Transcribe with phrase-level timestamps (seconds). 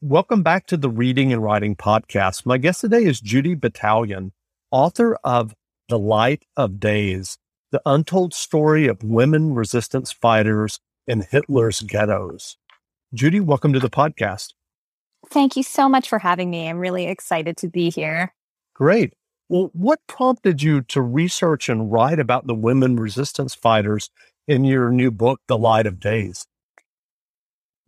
[0.00, 2.46] Welcome back to the Reading and Writing Podcast.
[2.46, 4.30] My guest today is Judy Batalion,
[4.70, 5.54] author of
[5.90, 7.36] The Light of Days,
[7.70, 12.56] the untold story of women resistance fighters in Hitler's ghettos.
[13.12, 14.54] Judy, welcome to the podcast.
[15.28, 16.66] Thank you so much for having me.
[16.68, 18.32] I'm really excited to be here.
[18.74, 19.12] Great.
[19.50, 24.08] Well, what prompted you to research and write about the women resistance fighters
[24.48, 26.46] in your new book, The Light of Days?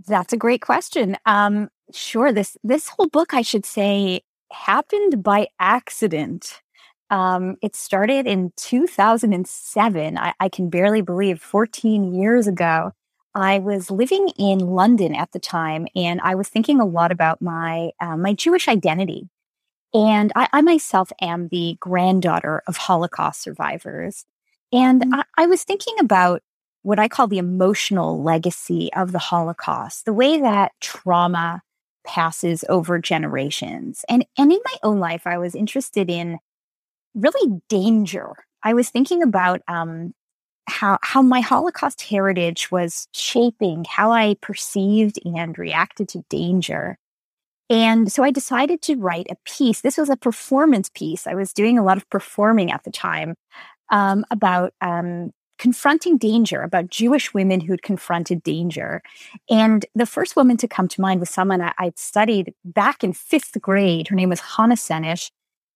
[0.06, 1.16] That's a great question.
[1.24, 2.32] Um, sure.
[2.32, 4.22] This this whole book, I should say,
[4.52, 6.62] happened by accident.
[7.10, 10.18] Um, it started in 2007.
[10.18, 12.92] I, I can barely believe 14 years ago.
[13.34, 17.42] I was living in London at the time, and I was thinking a lot about
[17.42, 19.28] my uh, my Jewish identity.
[19.94, 24.24] And I, I, myself am the granddaughter of Holocaust survivors,
[24.72, 25.14] and mm-hmm.
[25.14, 26.42] I, I was thinking about
[26.82, 31.62] what I call the emotional legacy of the Holocaust, the way that trauma
[32.06, 34.04] passes over generations.
[34.08, 36.38] And, and in my own life, I was interested in
[37.14, 38.32] really danger.
[38.62, 40.14] I was thinking about um,
[40.68, 46.98] how, how my Holocaust heritage was shaping how I perceived and reacted to danger.
[47.68, 49.80] And so I decided to write a piece.
[49.80, 51.26] This was a performance piece.
[51.26, 53.34] I was doing a lot of performing at the time
[53.90, 59.02] um, about um, confronting danger, about Jewish women who'd confronted danger.
[59.48, 63.12] And the first woman to come to mind was someone I, would studied back in
[63.12, 64.08] fifth grade.
[64.08, 65.30] Her name was Hannah Senesh.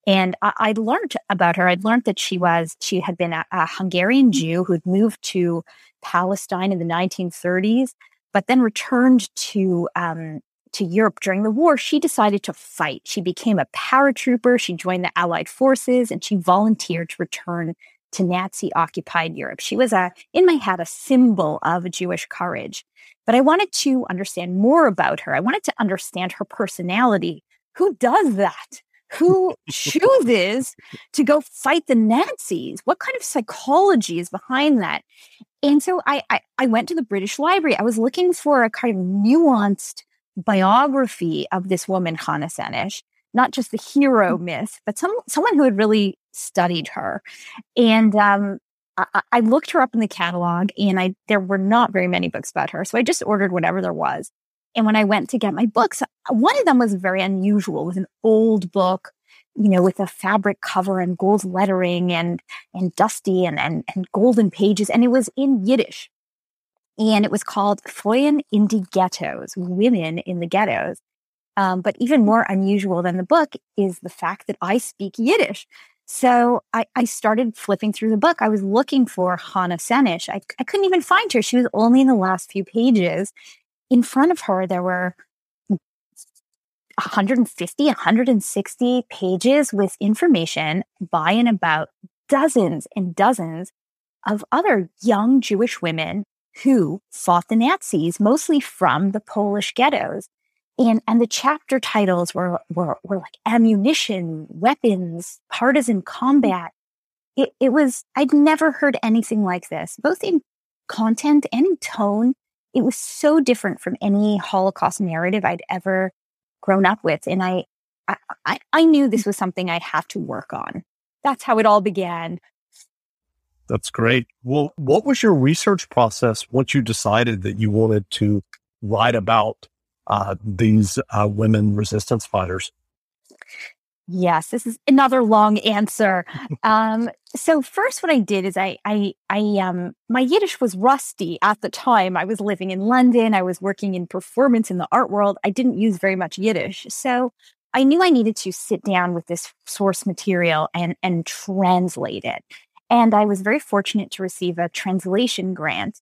[0.06, 1.68] And I, would learned about her.
[1.68, 5.62] I'd learned that she was, she had been a, a Hungarian Jew who'd moved to
[6.02, 7.90] Palestine in the 1930s,
[8.32, 10.40] but then returned to um,
[10.72, 13.02] to Europe during the war, she decided to fight.
[13.04, 14.58] She became a paratrooper.
[14.58, 17.74] She joined the Allied forces and she volunteered to return
[18.12, 19.60] to Nazi occupied Europe.
[19.60, 22.84] She was a, in my head, a symbol of Jewish courage.
[23.26, 25.34] But I wanted to understand more about her.
[25.34, 27.44] I wanted to understand her personality.
[27.76, 28.82] Who does that?
[29.12, 30.74] Who chooses
[31.12, 32.80] to go fight the Nazis?
[32.84, 35.02] What kind of psychology is behind that?
[35.62, 37.76] And so I, I, I went to the British Library.
[37.76, 40.04] I was looking for a kind of nuanced
[40.36, 43.02] biography of this woman, Hannah Senesh
[43.34, 44.42] not just the hero mm.
[44.42, 47.22] myth, but some someone who had really studied her.
[47.76, 48.58] And um,
[48.96, 52.28] I, I, looked her up in the catalog, and I there were not very many
[52.28, 54.30] books about her, so I just ordered whatever there was.
[54.76, 57.82] And when I went to get my books, one of them was very unusual.
[57.82, 59.12] It was an old book,
[59.56, 62.42] you know, with a fabric cover and gold lettering and
[62.74, 66.10] and dusty and and, and golden pages, and it was in Yiddish.
[66.98, 70.98] And it was called Frauen in die Ghettos, Women in the Ghettos.
[71.56, 75.66] Um, but even more unusual than the book is the fact that I speak Yiddish.
[76.06, 78.38] So I, I, started flipping through the book.
[78.40, 80.28] I was looking for Hannah Senesh.
[80.28, 81.40] I, I couldn't even find her.
[81.40, 83.32] She was only in the last few pages.
[83.90, 85.14] In front of her, there were
[85.68, 91.90] 150, 160 pages with information by and about
[92.28, 93.70] dozens and dozens
[94.26, 96.24] of other young Jewish women
[96.64, 100.28] who fought the Nazis, mostly from the Polish ghettos
[100.88, 106.72] and and the chapter titles were were, were like ammunition weapons partisan combat.
[107.36, 110.42] It, it was i'd never heard anything like this both in
[110.88, 112.34] content and in tone.
[112.72, 116.12] It was so different from any holocaust narrative i'd ever
[116.60, 117.26] grown up with.
[117.26, 117.64] And i
[118.46, 120.82] i, I knew this was something i'd have to work on.
[121.22, 122.40] That's how it all began.
[123.68, 124.26] That's great.
[124.42, 128.42] Well what was your research process once you decided that you wanted to
[128.82, 129.68] write about
[130.10, 132.72] uh, these uh, women resistance fighters?
[134.12, 136.26] Yes, this is another long answer.
[136.64, 141.38] Um, so first, what I did is I, I, I, um, my Yiddish was rusty
[141.42, 142.16] at the time.
[142.16, 143.34] I was living in London.
[143.34, 145.38] I was working in performance in the art world.
[145.44, 147.32] I didn't use very much Yiddish, so
[147.72, 152.44] I knew I needed to sit down with this source material and and translate it.
[152.90, 156.00] And I was very fortunate to receive a translation grant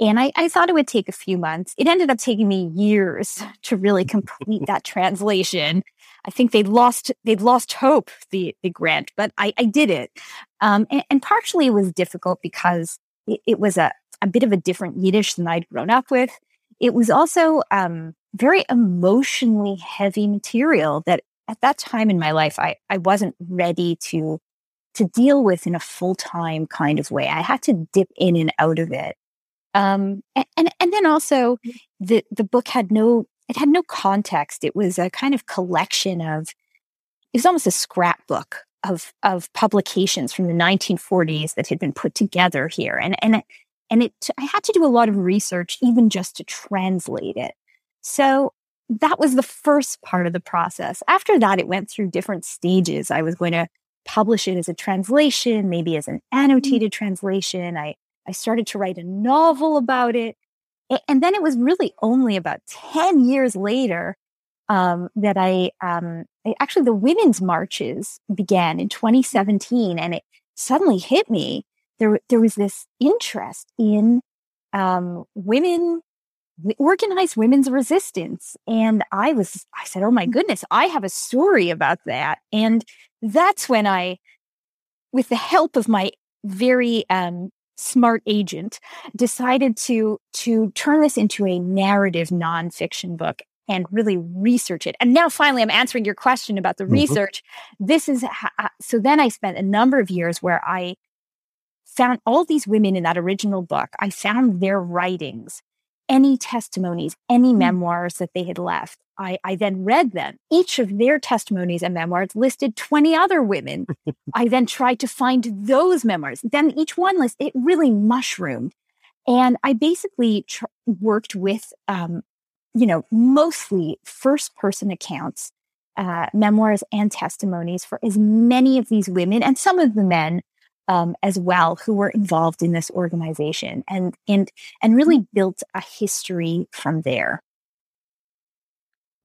[0.00, 1.74] and I, I, thought it would take a few months.
[1.76, 5.82] It ended up taking me years to really complete that translation.
[6.26, 10.10] I think they'd lost they'd lost hope the the grant, but I, I did it.
[10.60, 14.52] Um, and, and, partially it was difficult because it, it, was a, a bit of
[14.52, 16.30] a different Yiddish than I'd grown up with.
[16.80, 22.58] It was also um, very emotionally heavy material that at that time in my life
[22.58, 24.38] I, I wasn't ready to
[24.94, 27.28] to deal with in a full time kind of way.
[27.28, 29.16] I had to dip in and out of it.
[29.74, 31.72] Um, and, and, and then also mm.
[32.00, 34.64] the, the book had no, it had no context.
[34.64, 36.48] It was a kind of collection of,
[37.32, 42.14] it was almost a scrapbook of, of publications from the 1940s that had been put
[42.14, 42.96] together here.
[42.96, 43.42] And, and,
[43.90, 47.54] and it, I had to do a lot of research even just to translate it.
[48.00, 48.52] So
[48.88, 51.02] that was the first part of the process.
[51.06, 53.10] After that, it went through different stages.
[53.10, 53.68] I was going to
[54.04, 57.76] publish it as a translation, maybe as an annotated translation.
[57.76, 57.94] I,
[58.28, 60.36] I started to write a novel about it.
[61.08, 62.60] And then it was really only about
[62.92, 64.16] 10 years later
[64.68, 66.24] um, that I, um,
[66.60, 70.22] actually, the women's marches began in 2017, and it
[70.54, 71.64] suddenly hit me.
[71.98, 74.20] There, there was this interest in
[74.72, 76.02] um, women
[76.78, 78.56] organized women's resistance.
[78.66, 80.32] And I was, I said, oh my mm.
[80.32, 82.38] goodness, I have a story about that.
[82.52, 82.84] And
[83.22, 84.18] that's when I,
[85.12, 86.10] with the help of my
[86.44, 88.80] very um, smart agent,
[89.16, 94.96] decided to to turn this into a narrative nonfiction book and really research it.
[95.00, 96.94] And now finally, I'm answering your question about the mm-hmm.
[96.94, 97.42] research.
[97.78, 98.24] This is
[98.80, 98.98] so.
[98.98, 100.96] Then I spent a number of years where I
[101.86, 103.90] found all these women in that original book.
[103.98, 105.62] I found their writings
[106.10, 107.58] any testimonies, any hmm.
[107.58, 108.98] memoirs that they had left.
[109.16, 110.38] I, I, then read them.
[110.50, 113.86] Each of their testimonies and memoirs listed 20 other women.
[114.34, 116.40] I then tried to find those memoirs.
[116.42, 118.74] Then each one list, it really mushroomed.
[119.26, 122.22] And I basically tr- worked with, um,
[122.72, 125.52] you know, mostly first person accounts,
[125.98, 130.40] uh, memoirs and testimonies for as many of these women and some of the men
[130.88, 134.50] um, as well who were involved in this organization and and
[134.82, 137.40] and really built a history from there.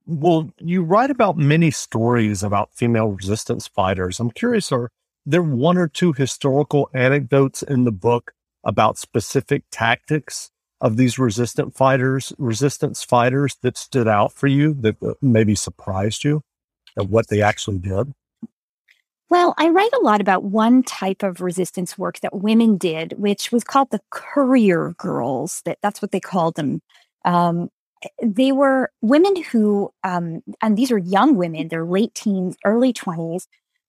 [0.08, 4.20] Well, you write about many stories about female resistance fighters.
[4.20, 4.90] I'm curious, are
[5.26, 8.32] there one or two historical anecdotes in the book
[8.64, 15.02] about specific tactics of these resistant fighters, resistance fighters that stood out for you that
[15.02, 16.42] uh, maybe surprised you
[16.98, 18.14] at what they actually did?
[19.30, 23.52] Well, I write a lot about one type of resistance work that women did, which
[23.52, 25.62] was called the courier girls.
[25.66, 26.82] That that's what they called them.
[27.26, 27.70] Um,
[28.22, 33.48] they were women who, um, and these are young women, they're late teens, early twenties,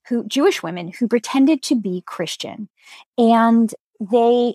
[0.08, 2.68] who Jewish women who pretended to be Christian,
[3.18, 4.54] and they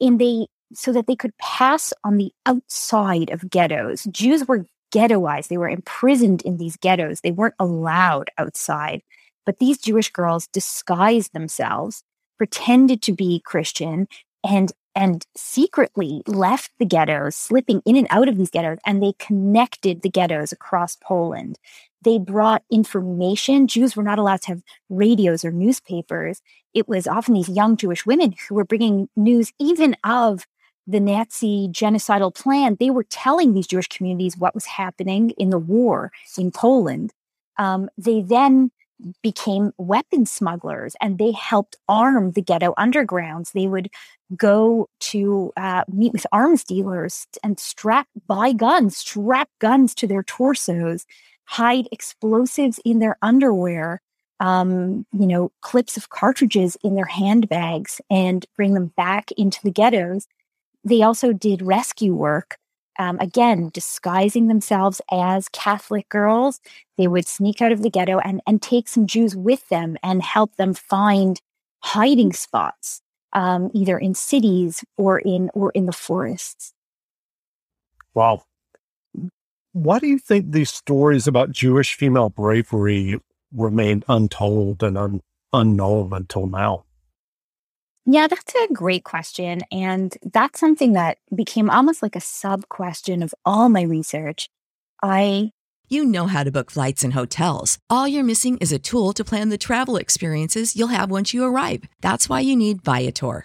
[0.00, 4.04] and they so that they could pass on the outside of ghettos.
[4.04, 7.20] Jews were ghettoized; they were imprisoned in these ghettos.
[7.22, 9.02] They weren't allowed outside.
[9.44, 12.02] But these Jewish girls disguised themselves,
[12.38, 14.08] pretended to be Christian,
[14.44, 19.14] and and secretly left the ghettos, slipping in and out of these ghettos, and they
[19.18, 21.58] connected the ghettos across Poland.
[22.02, 23.68] They brought information.
[23.68, 26.42] Jews were not allowed to have radios or newspapers.
[26.74, 30.46] It was often these young Jewish women who were bringing news, even of
[30.86, 32.76] the Nazi genocidal plan.
[32.78, 37.12] They were telling these Jewish communities what was happening in the war in Poland.
[37.56, 38.72] Um, they then
[39.22, 43.52] became weapon smugglers and they helped arm the ghetto undergrounds.
[43.52, 43.88] They would
[44.36, 50.22] go to uh, meet with arms dealers and strap, buy guns, strap guns to their
[50.22, 51.06] torsos,
[51.44, 54.00] hide explosives in their underwear,
[54.40, 59.70] um, you know, clips of cartridges in their handbags and bring them back into the
[59.70, 60.26] ghettos.
[60.84, 62.58] They also did rescue work
[62.98, 66.60] um, again, disguising themselves as Catholic girls.
[66.98, 70.22] They would sneak out of the ghetto and, and take some Jews with them and
[70.22, 71.40] help them find
[71.80, 73.02] hiding spots,
[73.32, 76.72] um, either in cities or in or in the forests.
[78.14, 78.44] Wow.
[79.72, 83.18] Why do you think these stories about Jewish female bravery
[83.52, 85.22] remain untold and un-
[85.52, 86.84] unknown until now?
[88.04, 89.60] Yeah, that's a great question.
[89.70, 94.48] And that's something that became almost like a sub question of all my research.
[95.02, 95.50] I
[95.88, 97.78] you know how to book flights and hotels.
[97.90, 101.44] All you're missing is a tool to plan the travel experiences you'll have once you
[101.44, 101.84] arrive.
[102.00, 103.44] That's why you need Viator.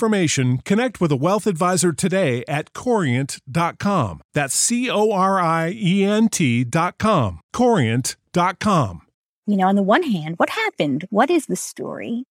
[0.09, 4.21] connect with a wealth advisor today at corient.com.
[4.33, 7.39] That's C O R I E N T.com.
[7.53, 9.01] Corient.com.
[9.47, 11.05] You know, on the one hand, what happened?
[11.09, 12.23] What is the story?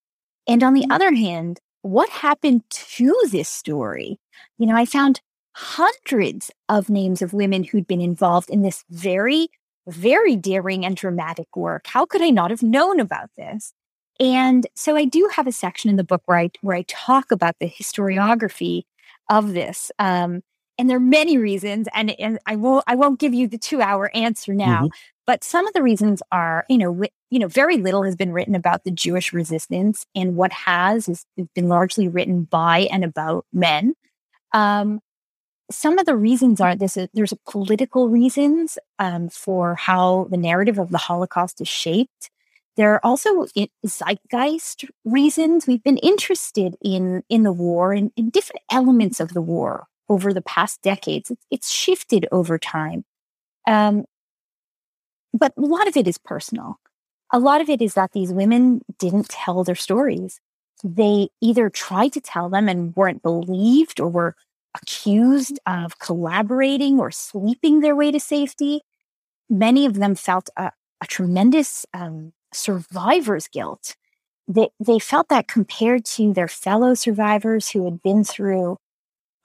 [0.46, 0.92] And on the mm-hmm.
[0.92, 4.18] other hand, what happened to this story?
[4.58, 5.20] You know, I found
[5.54, 9.48] hundreds of names of women who'd been involved in this very,
[9.86, 11.86] very daring and dramatic work.
[11.86, 13.72] How could I not have known about this?
[14.20, 17.32] And so I do have a section in the book where I where I talk
[17.32, 18.82] about the historiography
[19.30, 19.90] of this.
[19.98, 20.42] Um,
[20.76, 23.80] and there are many reasons, and, and I won't I won't give you the two
[23.82, 24.84] hour answer now.
[24.84, 24.86] Mm-hmm.
[25.26, 28.54] But some of the reasons are, you know, you know, very little has been written
[28.54, 33.94] about the Jewish resistance, and what has is been largely written by and about men.
[34.52, 35.00] Um,
[35.70, 40.78] some of the reasons are this: there's a political reasons um, for how the narrative
[40.78, 42.30] of the Holocaust is shaped.
[42.76, 43.46] There are also
[43.86, 45.66] zeitgeist reasons.
[45.66, 50.32] We've been interested in in the war and in different elements of the war over
[50.32, 51.30] the past decades.
[51.50, 53.04] It's, shifted over time,
[53.66, 54.04] um,
[55.32, 56.78] but a lot of it is personal.
[57.32, 60.40] A lot of it is that these women didn't tell their stories.
[60.82, 64.34] They either tried to tell them and weren't believed, or were
[64.80, 68.82] accused of collaborating or sleeping their way to safety.
[69.48, 73.96] Many of them felt a, a tremendous um, survivor's guilt.
[74.48, 78.78] They, they felt that compared to their fellow survivors who had been through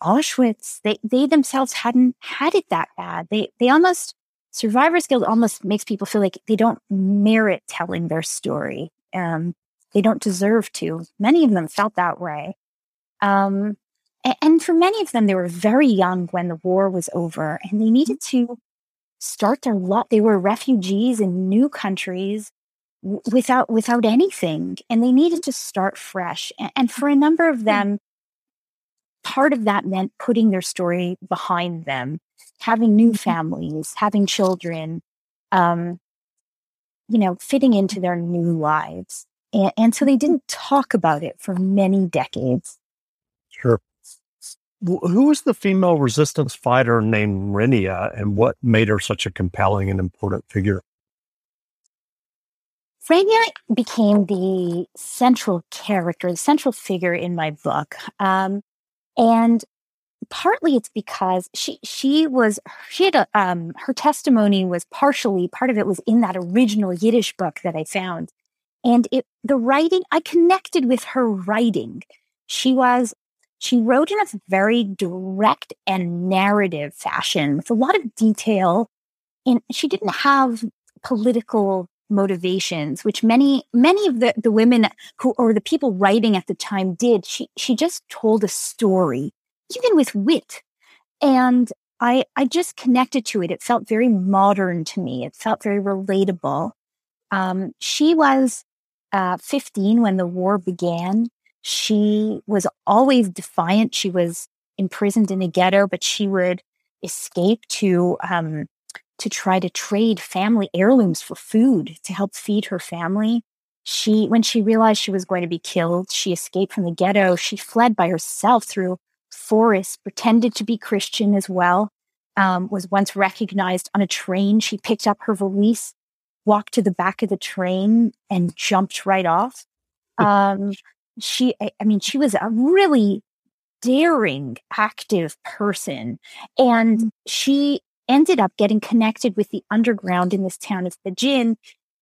[0.01, 3.27] Auschwitz, they, they themselves hadn't had it that bad.
[3.29, 4.15] They, they almost,
[4.51, 8.91] survivor's guilt almost makes people feel like they don't merit telling their story.
[9.13, 9.55] Um,
[9.93, 11.05] they don't deserve to.
[11.19, 12.57] Many of them felt that way.
[13.21, 13.77] Um,
[14.23, 17.59] and, and for many of them, they were very young when the war was over
[17.63, 18.57] and they needed to
[19.19, 20.09] start their lot.
[20.09, 22.51] They were refugees in new countries
[23.31, 27.59] without without anything and they needed to start fresh and, and for a number of
[27.59, 27.65] hmm.
[27.65, 27.99] them
[29.23, 32.19] part of that meant putting their story behind them
[32.59, 33.15] having new mm-hmm.
[33.15, 35.01] families having children
[35.51, 35.99] um,
[37.07, 41.35] you know fitting into their new lives and, and so they didn't talk about it
[41.37, 42.79] for many decades
[43.49, 43.79] sure
[44.83, 49.89] who was the female resistance fighter named Renia and what made her such a compelling
[49.89, 50.81] and important figure?
[53.09, 57.95] Renia became the central character, the central figure in my book.
[58.19, 58.61] Um,
[59.17, 59.63] and
[60.29, 62.59] partly it's because she she was
[62.89, 66.93] she had a, um, her testimony was partially part of it was in that original
[66.93, 68.31] Yiddish book that I found,
[68.83, 72.03] and it the writing I connected with her writing.
[72.47, 73.13] She was
[73.59, 78.89] she wrote in a very direct and narrative fashion with a lot of detail,
[79.45, 80.63] and she didn't have
[81.03, 84.87] political motivations, which many, many of the, the women
[85.19, 87.25] who, or the people writing at the time did.
[87.25, 89.33] She, she just told a story,
[89.75, 90.61] even with wit.
[91.21, 93.51] And I, I just connected to it.
[93.51, 95.25] It felt very modern to me.
[95.25, 96.71] It felt very relatable.
[97.31, 98.63] Um, she was
[99.11, 101.29] uh, 15 when the war began.
[101.61, 103.95] She was always defiant.
[103.95, 104.47] She was
[104.77, 106.61] imprisoned in a ghetto, but she would
[107.01, 108.67] escape to um,
[109.25, 113.41] to try to trade family heirlooms for food to help feed her family.
[113.83, 117.35] She, when she realized she was going to be killed, she escaped from the ghetto.
[117.35, 118.99] She fled by herself through
[119.31, 121.89] forests, pretended to be Christian as well.
[122.37, 124.59] Um, was once recognized on a train.
[124.59, 125.95] She picked up her valise,
[126.45, 129.65] walked to the back of the train, and jumped right off.
[130.17, 130.71] Um,
[131.19, 133.21] she, I, I mean, she was a really
[133.81, 136.19] daring, active person,
[136.57, 137.09] and mm.
[137.27, 141.57] she ended up getting connected with the underground in this town of Będzin,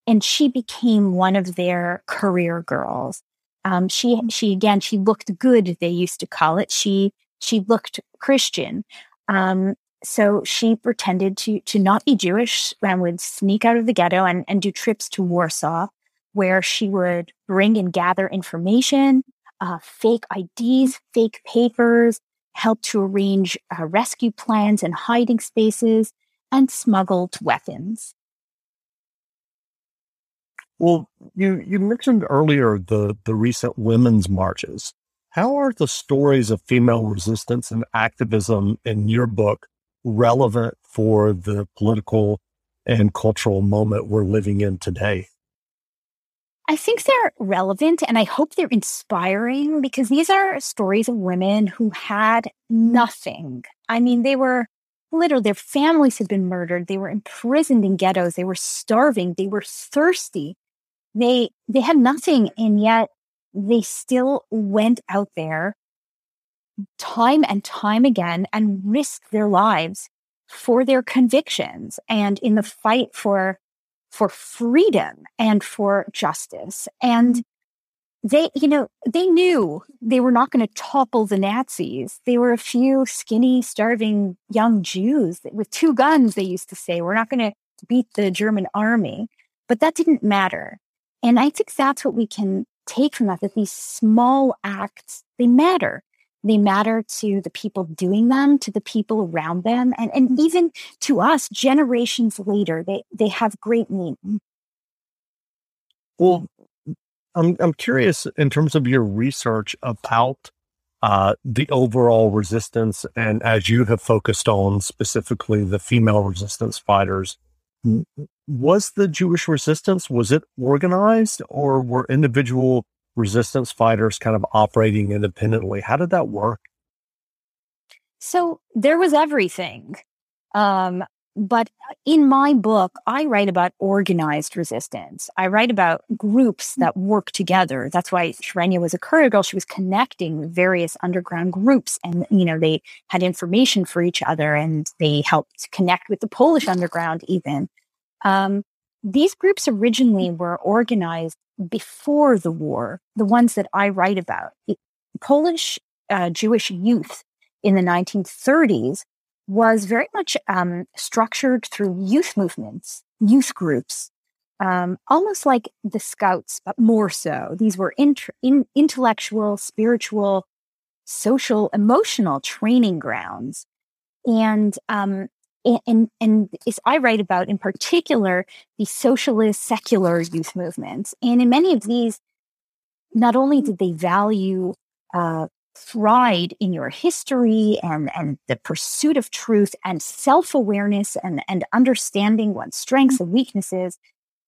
[0.06, 3.22] and she became one of their courier girls.
[3.64, 4.32] Um, she mm.
[4.32, 5.76] she again she looked good.
[5.80, 6.70] They used to call it.
[6.70, 8.84] She she looked Christian.
[9.28, 13.94] Um, so she pretended to to not be Jewish and would sneak out of the
[13.94, 15.88] ghetto and, and do trips to Warsaw,
[16.34, 19.24] where she would bring and gather information,
[19.60, 22.20] uh, fake IDs, fake papers,
[22.54, 26.12] helped to arrange uh, rescue plans and hiding spaces,
[26.50, 28.14] and smuggled weapons.
[30.78, 34.92] Well, you, you mentioned earlier the, the recent women's marches.
[35.30, 39.66] How are the stories of female resistance and activism in your book
[40.04, 42.40] relevant for the political
[42.86, 45.28] and cultural moment we're living in today?
[46.68, 51.66] I think they're relevant and I hope they're inspiring because these are stories of women
[51.66, 53.64] who had nothing.
[53.88, 54.66] I mean, they were
[55.12, 56.86] literally, their families had been murdered.
[56.86, 58.34] They were imprisoned in ghettos.
[58.34, 59.34] They were starving.
[59.36, 60.56] They were thirsty.
[61.14, 62.50] They, they had nothing.
[62.56, 63.10] And yet
[63.52, 65.76] they still went out there
[66.98, 70.08] time and time again and risked their lives
[70.48, 73.58] for their convictions and in the fight for
[74.14, 76.86] for freedom and for justice.
[77.02, 77.42] And
[78.22, 82.20] they, you know, they knew they were not going to topple the Nazis.
[82.24, 87.00] They were a few skinny, starving young Jews with two guns, they used to say.
[87.00, 87.56] We're not going to
[87.88, 89.26] beat the German army.
[89.68, 90.78] But that didn't matter.
[91.20, 95.48] And I think that's what we can take from that, that these small acts, they
[95.48, 96.04] matter.
[96.44, 100.70] They matter to the people doing them, to the people around them, and, and even
[101.00, 102.84] to us generations later.
[102.86, 104.40] They, they have great meaning.
[106.18, 106.46] Well,
[107.34, 110.50] I'm, I'm curious in terms of your research about
[111.02, 117.36] uh, the overall resistance, and as you have focused on specifically the female resistance fighters,
[118.46, 122.86] was the Jewish resistance was it organized, or were individual
[123.16, 125.80] resistance fighters kind of operating independently.
[125.80, 126.60] How did that work?
[128.18, 129.96] So there was everything.
[130.54, 131.04] Um,
[131.36, 131.68] but
[132.06, 135.28] in my book, I write about organized resistance.
[135.36, 137.90] I write about groups that work together.
[137.92, 139.42] That's why Sherenya was a courier girl.
[139.42, 144.54] She was connecting various underground groups and, you know, they had information for each other
[144.54, 147.68] and they helped connect with the Polish underground even.
[148.24, 148.64] Um,
[149.02, 151.36] these groups originally were organized
[151.68, 154.52] before the war, the ones that I write about.
[155.20, 155.78] Polish
[156.10, 157.24] uh, Jewish youth
[157.62, 159.04] in the 1930s
[159.46, 164.10] was very much um, structured through youth movements, youth groups,
[164.60, 167.54] um, almost like the Scouts, but more so.
[167.58, 170.46] These were int- in- intellectual, spiritual,
[171.04, 173.66] social, emotional training grounds.
[174.24, 175.28] And um,
[175.86, 178.46] and, and is I write about in particular
[178.78, 181.14] the socialist secular youth movements.
[181.22, 182.20] And in many of these,
[183.14, 184.74] not only did they value
[185.14, 185.48] uh,
[185.90, 192.54] pride in your history and, and the pursuit of truth and self-awareness and, and understanding
[192.54, 193.98] one's strengths and weaknesses,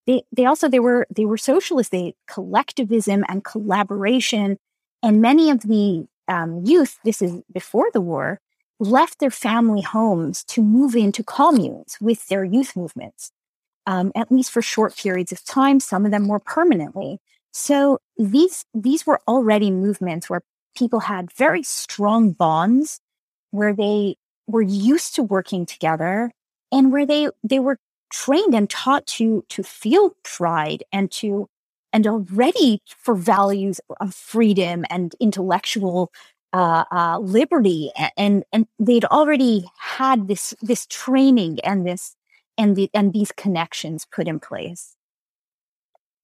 [0.06, 1.90] they, they also they were they were socialists.
[1.90, 4.58] They collectivism and collaboration.
[5.02, 8.40] And many of the um, youth, this is before the war,
[8.78, 13.32] left their family homes to move into communes with their youth movements,
[13.86, 17.18] um, at least for short periods of time, some of them more permanently.
[17.52, 20.42] So these, these were already movements where
[20.76, 23.00] people had very strong bonds,
[23.50, 26.32] where they were used to working together
[26.70, 27.78] and where they, they were
[28.12, 31.48] trained and taught to, to feel pride and to,
[31.92, 36.12] and already for values of freedom and intellectual
[36.52, 42.16] uh, uh, liberty, and and they'd already had this this training and this
[42.58, 44.96] and the and these connections put in place.